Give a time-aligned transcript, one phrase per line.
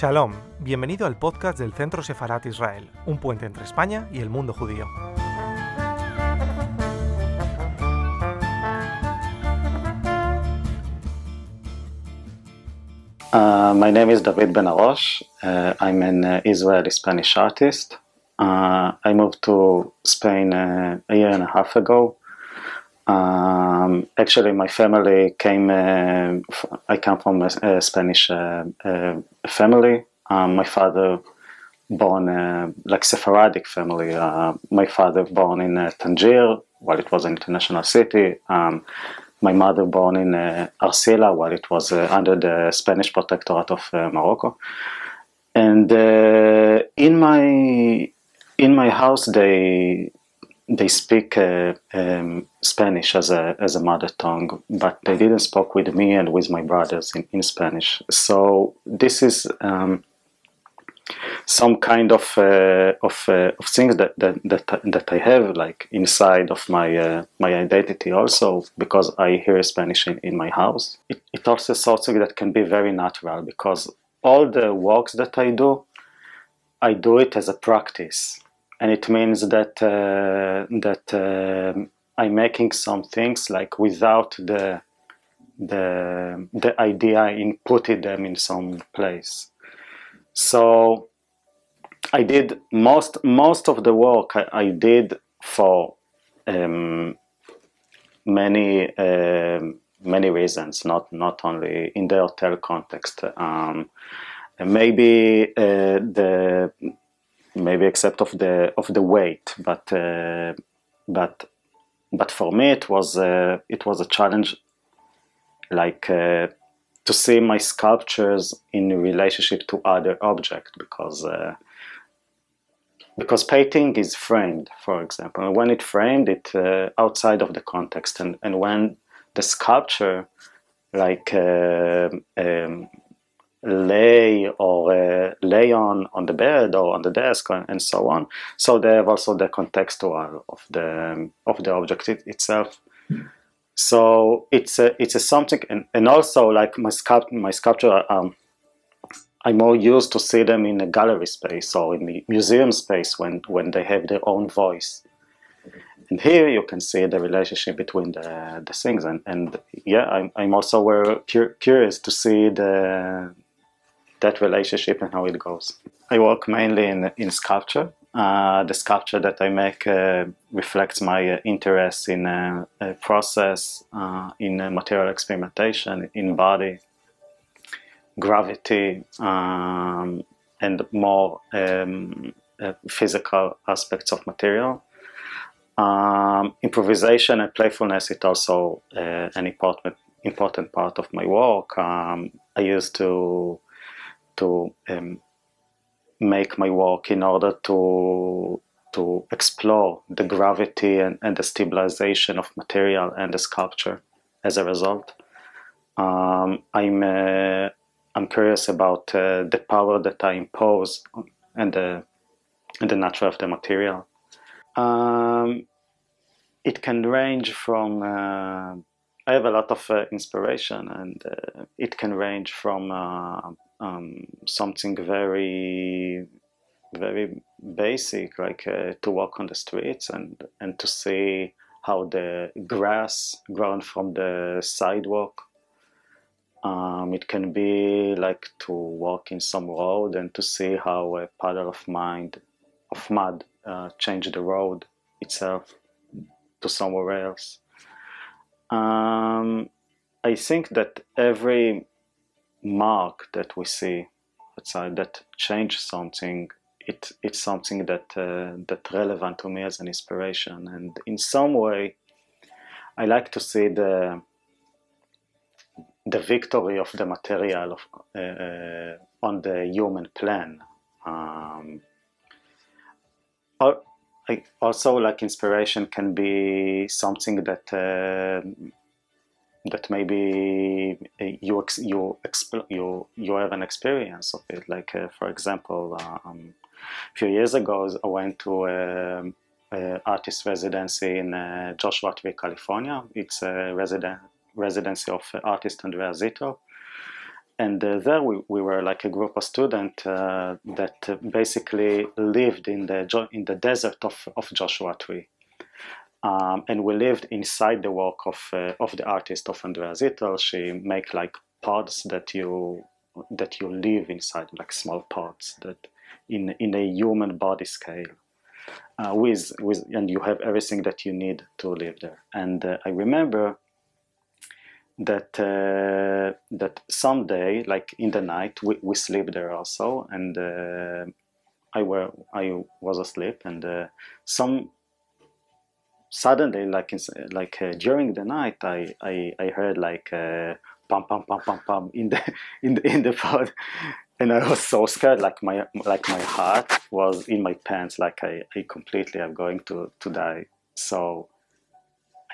[0.00, 4.54] Shalom, bienvenido al podcast del Centro Sefarat Israel, un puente entre España y el mundo
[4.54, 4.86] judío.
[13.34, 15.20] Uh, my name is David Ben Arosh.
[15.42, 17.98] Uh, I'm an uh, Israeli Spanish artist.
[18.38, 22.16] I moved to Spain a year and a half ago.
[23.10, 25.66] Um, actually, my family came.
[25.70, 29.16] Uh, f- I come from a, a Spanish uh, uh,
[29.48, 30.04] family.
[30.34, 31.18] Um, my father
[31.90, 34.10] born uh, like Sephardic family.
[34.14, 38.26] Uh, my father born in uh, Tangier, while it was an international city.
[38.48, 38.84] Um,
[39.42, 40.32] my mother born in
[40.86, 44.58] Arcila, while it was under the Spanish protectorate of Morocco.
[45.54, 45.90] And
[46.96, 48.12] in my
[48.58, 50.09] in my house, they
[50.70, 55.74] they speak uh, um, Spanish as a as a mother tongue, but they didn't speak
[55.74, 58.00] with me and with my brothers in, in Spanish.
[58.10, 60.04] So this is um,
[61.46, 65.88] some kind of uh, of, uh, of things that, that that that I have like
[65.90, 70.98] inside of my uh, my identity also because I hear Spanish in, in my house.
[71.08, 75.50] It, it also something that can be very natural because all the works that I
[75.50, 75.84] do,
[76.80, 78.40] I do it as a practice,
[78.80, 84.82] and it means that uh, that um I'm making some things like without the
[85.58, 89.50] the the idea in putting them in some place.
[90.32, 91.08] So
[92.12, 95.94] I did most most of the work I, I did for
[96.46, 97.16] um,
[98.24, 103.24] many um, many reasons, not not only in the hotel context.
[103.36, 103.90] Um,
[104.58, 106.72] maybe uh, the
[107.60, 110.54] maybe except of the of the weight, but uh,
[111.08, 111.48] but
[112.12, 114.56] but for me it was uh, it was a challenge,
[115.70, 116.48] like uh,
[117.04, 121.24] to see my sculptures in relationship to other objects because.
[121.24, 121.54] Uh,
[123.18, 128.18] because painting is framed, for example, when it framed, it uh, outside of the context,
[128.18, 128.96] and, and when
[129.34, 130.26] the sculpture,
[130.94, 132.08] like uh,
[132.38, 132.88] um,
[133.62, 138.08] lay or uh, lay on on the bed or on the desk and, and so
[138.08, 138.26] on,
[138.56, 142.80] so they have also the contextual of the of the object it, itself.
[143.74, 148.04] So it's a it's a something, and, and also like my sculpt my sculpture.
[148.10, 148.34] Um,
[149.42, 153.18] I'm more used to see them in a gallery space or in the museum space
[153.18, 155.02] when, when they have their own voice.
[156.10, 159.04] And here you can see the relationship between the, the things.
[159.04, 163.34] And, and yeah, I'm, I'm also cur- curious to see the,
[164.20, 165.78] that relationship and how it goes.
[166.10, 167.92] I work mainly in, in sculpture.
[168.12, 173.84] Uh, the sculpture that I make uh, reflects my uh, interest in uh, uh, process,
[173.92, 176.80] uh, in uh, material experimentation, in body,
[178.18, 180.24] gravity um,
[180.60, 182.34] and more um,
[182.88, 184.82] physical aspects of material.
[185.78, 191.78] Um, improvisation and playfulness is also an important important part of my work.
[191.78, 193.58] Um, I used to
[194.40, 195.20] to um,
[196.18, 198.60] make my work in order to
[198.92, 204.02] to explore the gravity and, and the stabilization of material and the sculpture
[204.42, 205.12] as a result.
[205.96, 207.68] Um, I'm uh,
[208.14, 211.04] I'm curious about uh, the power that I impose
[211.54, 212.02] and the
[212.80, 214.06] and the nature of the material.
[214.76, 215.66] Um,
[216.64, 218.02] it can range from.
[219.30, 224.26] I have a lot of uh, inspiration, and uh, it can range from uh, um,
[224.48, 226.26] something very,
[226.96, 227.40] very
[227.76, 233.36] basic, like uh, to walk on the streets and and to see how the grass
[233.52, 235.42] grown from the sidewalk
[236.64, 241.28] um, it can be like to walk in some road and to see how a
[241.40, 242.40] puddle of mind
[242.90, 244.86] of mud uh, changed the road
[245.20, 245.74] itself
[246.60, 247.59] to somewhere else.
[248.70, 249.70] Um,
[250.22, 251.86] I think that every
[252.62, 254.06] mark that we see
[254.58, 256.50] outside that changes something,
[256.86, 261.54] it it's something that uh, that relevant to me as an inspiration, and in some
[261.54, 261.96] way,
[262.96, 264.22] I like to see the
[266.06, 267.80] the victory of the material of,
[268.14, 270.60] uh, on the human plan.
[271.06, 271.82] Um,
[274.60, 278.40] also, like inspiration can be something that uh,
[279.70, 284.68] that maybe you ex- you exp- you you have an experience of it.
[284.68, 286.54] Like uh, for example, um,
[287.14, 289.22] a few years ago, I went to a,
[289.72, 293.02] a artist residency in uh, Joshua Tree, California.
[293.14, 293.74] It's a
[294.54, 296.58] residency of artist Andrea Zittel.
[297.60, 300.96] And uh, there we, we were like a group of students uh, that
[301.30, 305.28] basically lived in the in the desert of, of Joshua Tree.
[306.22, 310.38] Um, and we lived inside the work of uh, of the artist of Andrea Zittel.
[310.40, 312.82] She make like pods that you
[313.30, 315.86] that you live inside, like small pods that
[316.28, 318.14] in in a human body scale.
[318.98, 322.22] Uh, with with and you have everything that you need to live there.
[322.32, 323.58] And uh, I remember
[325.00, 331.06] that uh, that someday, like in the night, we, we sleep there also, and uh,
[331.74, 333.86] I were I was asleep, and uh,
[334.24, 334.70] some
[336.10, 336.92] suddenly, like
[337.32, 340.54] like uh, during the night, I I, I heard like uh,
[340.88, 342.20] pam pam pam pam pam in the
[342.62, 343.52] in the in the pod,
[344.20, 348.22] and I was so scared, like my like my heart was in my pants, like
[348.22, 350.46] I, I completely am going to to die.
[350.74, 351.28] So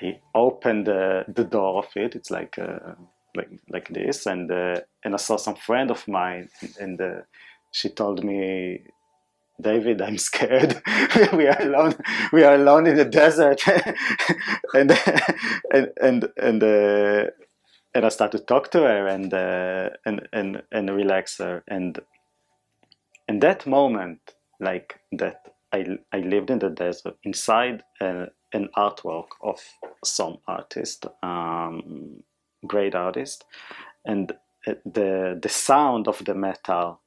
[0.02, 2.14] I opened the, the door of it.
[2.16, 2.94] It's like uh,
[3.37, 6.48] like like this, and uh, and I saw some friend of mine,
[6.81, 7.22] and uh,
[7.72, 8.82] she told me,
[9.60, 10.82] David, I'm scared.
[11.32, 11.94] we are alone.
[12.32, 13.62] We are alone in the desert,
[14.75, 14.98] and
[15.72, 16.62] and and and.
[16.62, 17.31] Uh,
[17.94, 21.98] and I started to talk to her and uh, and and and relax her and
[23.28, 24.20] in that moment
[24.60, 29.61] like that I, I lived in the desert inside a, an artwork of
[30.05, 32.23] some artist, um,
[32.67, 33.45] great artist,
[34.05, 34.33] and
[34.85, 37.01] the the sound of the metal,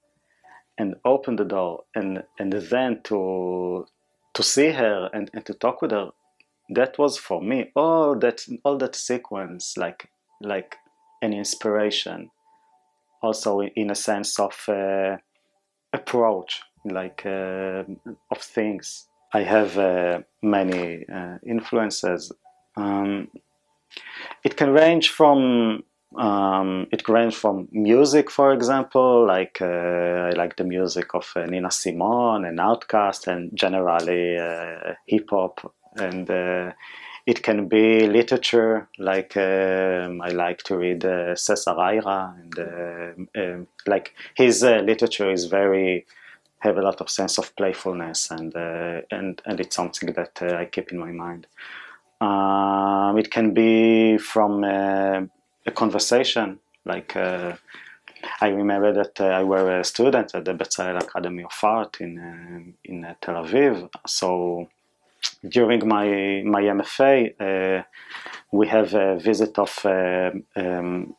[0.78, 3.86] and open the door, and and then to
[4.34, 6.12] to see her and, and to talk with her,
[6.70, 10.10] that was for me all that all that sequence like
[10.42, 10.78] like
[11.22, 12.30] an inspiration,
[13.22, 15.18] also in a sense of uh,
[15.94, 17.84] approach like uh,
[18.32, 19.08] of things.
[19.34, 22.32] I have uh, many uh, influences.
[22.76, 23.30] Um,
[24.44, 25.84] it can range from
[26.18, 31.46] um, it range from music, for example, like uh, I like the music of uh,
[31.46, 35.72] Nina Simone and Outkast, and generally uh, hip hop.
[35.96, 36.30] And
[37.26, 44.16] it can be literature, like um, I like to read Cesar Aira, and um, like
[44.36, 46.06] his literature is very
[46.60, 50.56] have a lot of sense of playfulness, and uh, and and it's something that uh,
[50.56, 51.48] I keep in my mind.
[52.22, 55.22] Um, it can be from uh,
[55.66, 57.54] a conversation, like uh,
[58.42, 62.20] I remember that uh, I were a student at the Bezalel Academy of Art in
[62.20, 63.90] uh, in Tel Aviv.
[64.06, 64.68] So
[65.48, 67.86] during my my MFA,
[68.52, 71.16] we have a visit of um,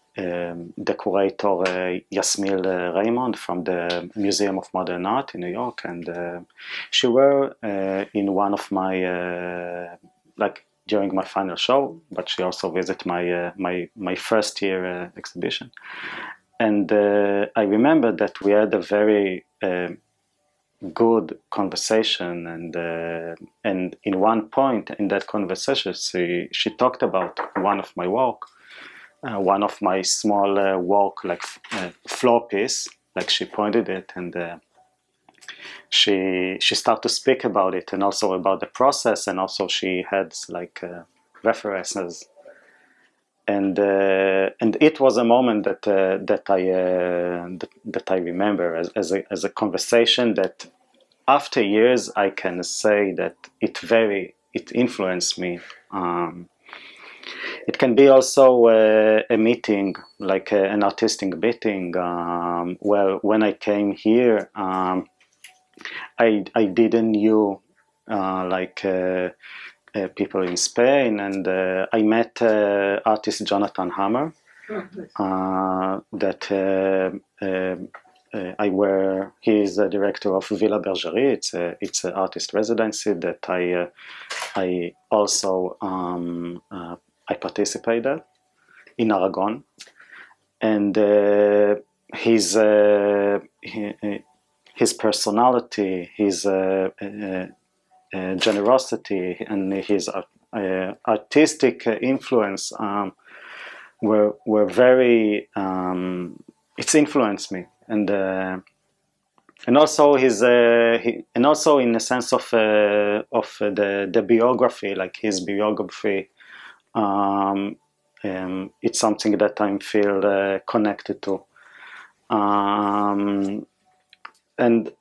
[1.00, 6.08] decorator uh, Yasmil uh, Raymond from the Museum of Modern Art in New York, and
[6.08, 6.41] uh,
[6.91, 9.97] she were uh, in one of my uh,
[10.37, 15.12] like during my final show, but she also visited my uh, my my first year
[15.17, 15.70] exhibition,
[16.58, 19.44] and I remember that we had a very
[20.94, 27.38] good conversation and uh, and in one point in that conversation she she talked about
[27.56, 28.46] one of my work
[29.22, 34.12] uh, one of my small uh, work like uh, floor piece like she pointed it
[34.14, 34.56] and uh,
[35.89, 40.05] she she started to speak about it and also about the process and also she
[40.10, 41.03] had like uh,
[41.43, 42.29] references.
[43.48, 48.91] And uh, and it was a moment that that I that, that, I remember as,
[48.94, 50.67] as a, as a conversation that
[51.27, 55.58] after years I can say that it very it influenced me
[55.91, 56.48] um,
[57.67, 61.96] it can be also uh, a meeting, like uh, an artistic meeting.
[61.96, 65.08] Um, well, when I came here, um,
[66.19, 67.60] I I didn't knew
[68.10, 69.31] uh, like uh,
[69.94, 74.32] uh, people in Spain, and uh, I met artist Jonathan Hammer.
[76.12, 76.50] that
[78.58, 81.32] I were he is the director of Villa Bergerie.
[81.32, 83.88] It's a it's an artist residency that I
[84.55, 86.62] I also um,
[87.31, 88.22] I participated
[88.99, 89.65] in Aragon,
[90.60, 91.77] and uh,
[92.15, 93.39] his uh,
[94.75, 97.46] his personality, his uh, uh,
[98.17, 100.10] uh, generosity, and his
[101.06, 103.13] artistic influence um,
[104.03, 105.49] were were very.
[105.55, 106.43] Um,
[106.77, 108.10] it's influenced me, and
[109.67, 114.22] and also his uh, he, and also in the sense of uh, of the the
[114.22, 116.31] biography like his biography
[116.94, 117.77] um,
[118.23, 121.44] it's something that I feel uh, connected to.
[122.29, 123.67] Um,
[124.59, 124.93] and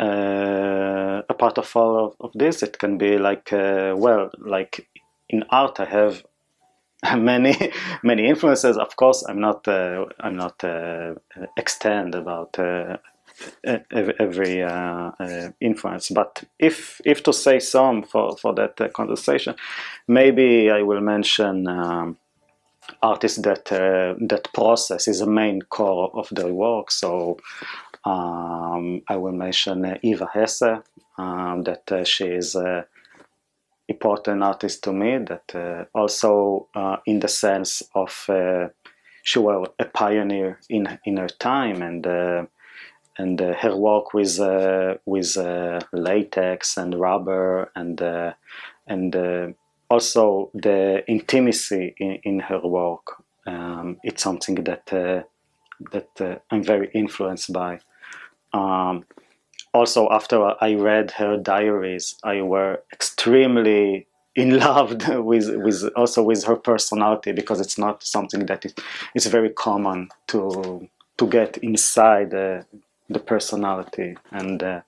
[0.00, 4.88] uh, a part of all of, of, this, it can be like, uh, well, like
[5.28, 6.24] in art, I have
[7.16, 8.76] many many influences.
[8.76, 11.14] Of course, I'm not uh, I'm not uh,
[11.56, 12.98] extend about uh,
[13.64, 16.10] every uh, uh, influence.
[16.10, 19.54] But if if to say some for for that uh, conversation,
[20.08, 21.66] maybe I will mention.
[21.66, 22.18] Um,
[23.02, 23.64] artists that
[24.28, 26.90] that process is a main core of their work.
[26.90, 27.38] So
[28.04, 30.82] um, I will mention Eva Hesse,
[31.16, 32.54] um, that she is
[33.88, 38.68] important artist to me that uh, also uh, in the sense of uh,
[39.22, 42.44] she was a pioneer in in her time and uh,
[43.18, 45.36] and uh, her work with uh, with
[45.92, 48.00] latex and rubber and
[48.86, 49.54] and
[49.90, 53.22] also the intimacy in, in her work.
[53.46, 57.80] Um, it's something that that I'm very influenced by.
[58.52, 59.04] Um,
[59.74, 64.06] also after I read her diaries, I were extremely
[64.36, 68.74] in love with with also with her personality because it's not something that is
[69.14, 72.62] it's very common to to get inside uh,
[73.14, 74.80] the personality and uh,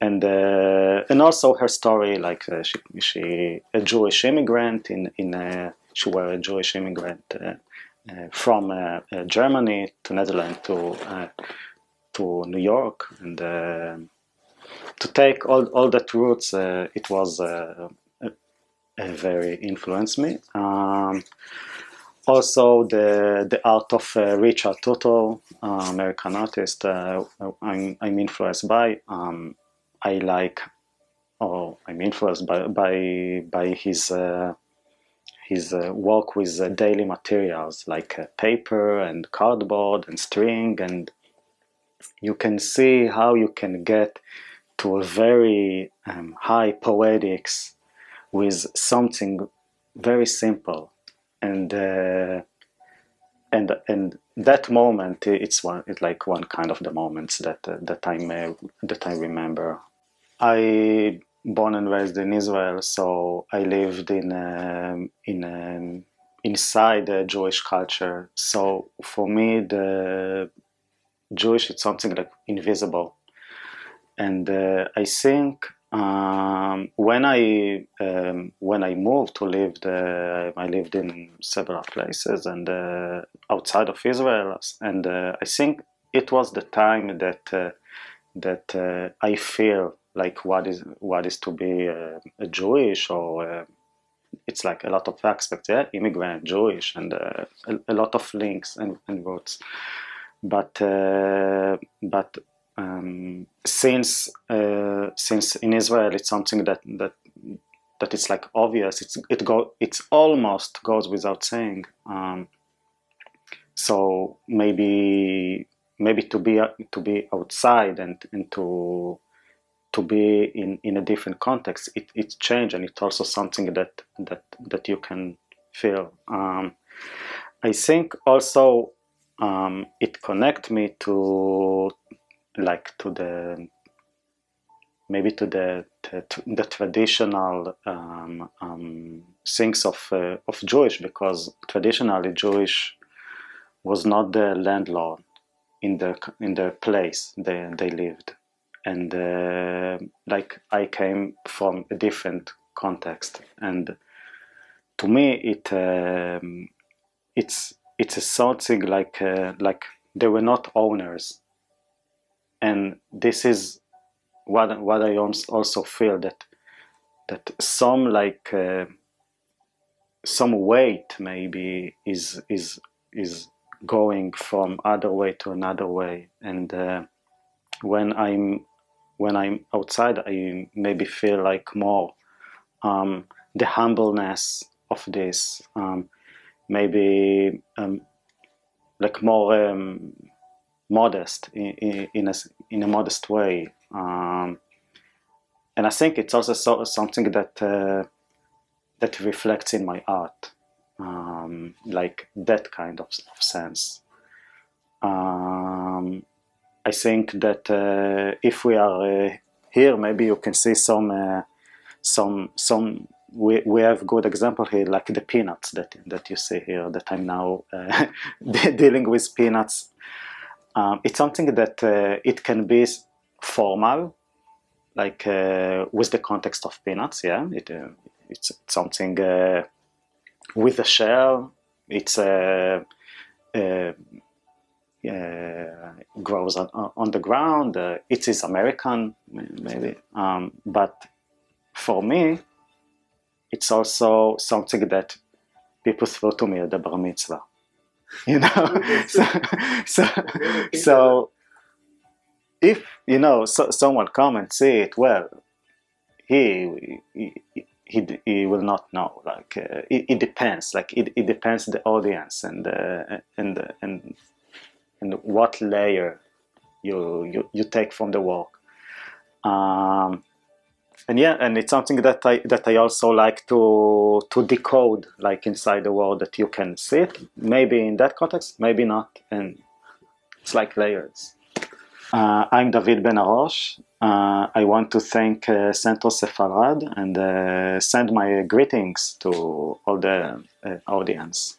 [0.00, 3.22] and uh, and also her story like uh, she she
[3.72, 7.54] a Jewish immigrant in in a, she were a Jewish immigrant uh,
[8.10, 8.72] uh, from
[9.26, 10.96] Germany to Netherlands to
[12.14, 13.96] to New York and uh,
[15.00, 17.88] to take all, all that roots uh, it was uh,
[18.98, 20.38] very influenced me.
[20.54, 21.24] Um,
[22.26, 27.24] also, the the art of uh, Richard Tuttle, uh, American artist, uh,
[27.62, 29.00] I'm, I'm influenced by.
[29.08, 29.56] Um,
[30.02, 30.60] I like,
[31.40, 34.12] or I'm influenced by by by his
[35.48, 41.10] his work with daily materials like paper and cardboard and string and
[42.20, 44.18] you can see how you can get
[44.78, 47.74] to a very um, high poetics
[48.32, 49.48] with something
[49.96, 50.90] very simple
[51.48, 52.36] and uh,
[53.52, 57.76] and and that moment it's one it's like one kind of the moments that uh,
[57.88, 59.68] that I may, that I remember
[60.40, 66.04] I born and raised in Israel so I lived in um, in um,
[66.42, 70.50] inside the Jewish culture so for me the
[71.32, 73.16] Jewish it's something like invisible.
[74.18, 80.66] And uh, I think um, when I um, when I moved to live, the, I
[80.66, 85.82] lived in several places and uh, outside of Israel, and uh, I think
[86.12, 87.70] it was the time that uh,
[88.34, 93.66] that uh, I feel like what is what is to be uh, a Jewish or
[94.48, 97.46] it's like a lot of aspects, yeah, immigrant, Jewish, and a,
[97.86, 99.60] a, lot of links and, and roots.
[100.42, 102.36] But uh, but
[102.76, 107.12] um, since uh, since in Israel it's something that that
[108.00, 109.00] that it's like obvious.
[109.02, 111.84] It's it go it's almost goes without saying.
[112.06, 112.48] Um,
[113.74, 115.66] so maybe
[115.98, 116.60] maybe to be
[116.92, 119.18] to be outside and and to
[119.92, 124.02] to be in, in a different context it, it's change and it's also something that
[124.18, 125.36] that that you can
[125.72, 126.12] feel.
[126.28, 126.74] Um,
[127.62, 128.90] I think also
[129.40, 131.90] um, it connect me to
[132.56, 133.68] like to the
[135.08, 135.84] maybe to the
[136.46, 142.96] the traditional um, um, things of uh, of Jewish because traditionally Jewish
[143.82, 145.22] was not the landlord
[145.82, 148.34] in the in the place they they lived.
[148.86, 153.40] And uh, like I came from a different context.
[153.60, 153.96] And
[154.98, 156.68] to me it um,
[157.36, 159.84] it's it's a something like uh, like
[160.14, 161.40] they were not owners
[162.64, 163.80] and this is
[164.46, 166.44] what what I also feel that
[167.28, 168.86] that some like uh,
[170.24, 172.80] some weight maybe is is
[173.12, 173.48] is
[173.84, 176.28] going from other way to another way.
[176.40, 177.02] And uh,
[177.82, 178.64] when I'm
[179.18, 182.14] when I'm outside I maybe feel like more
[182.82, 186.08] um, the humbleness of this um,
[186.70, 188.00] maybe um,
[189.00, 190.14] like more um,
[190.88, 192.34] modest in, in, a,
[192.70, 193.68] in a modest way.
[193.92, 194.58] Um,
[195.76, 198.04] and I think it's also so, something that uh,
[199.00, 200.52] that reflects in my art,
[200.98, 204.00] um, like that kind of, of sense.
[205.02, 206.24] Um,
[206.86, 209.36] I think that uh, if we are uh,
[209.70, 211.42] here, maybe you can see some uh,
[212.02, 216.60] some some we, we have good example here, like the peanuts that that you see
[216.60, 216.88] here.
[216.90, 218.06] That I'm now uh,
[218.76, 219.90] dealing with peanuts.
[220.74, 222.86] Um, it's something that uh, it can be
[223.40, 224.14] formal,
[224.94, 227.22] like uh, with the context of peanuts.
[227.22, 227.88] Yeah, it, uh,
[228.28, 229.64] it's something uh,
[230.54, 231.52] with a shell.
[231.88, 232.84] It's a,
[233.54, 233.94] a,
[235.04, 237.76] a grows on, on, the ground.
[237.76, 241.06] Uh, it is American, maybe, um, but
[241.74, 242.38] for me,
[243.52, 245.16] it's also something that
[245.84, 247.42] people throw to me at the bar mitzvah.
[248.26, 249.24] You know, so,
[249.86, 250.06] so,
[250.74, 251.30] so
[252.60, 255.28] if you know so, someone come and see it, well,
[256.26, 257.34] he, he
[257.84, 259.22] he, he will not know.
[259.24, 260.74] Like uh, it, it, depends.
[260.74, 264.14] Like it, it depends the audience and uh, and and
[265.00, 266.20] and what layer
[266.82, 268.48] you you, you take from the work.
[269.44, 270.24] Um,
[271.08, 275.46] and yeah, and it's something that I that I also like to to decode, like
[275.46, 277.18] inside the world that you can see it.
[277.36, 279.58] Maybe in that context, maybe not, and
[280.40, 281.34] it's like layers.
[282.12, 283.80] Uh, I'm David Ben Arosh.
[284.00, 289.30] Uh, I want to thank uh, Centro Sefarad and uh, send my greetings to
[289.84, 291.58] all the uh, audience.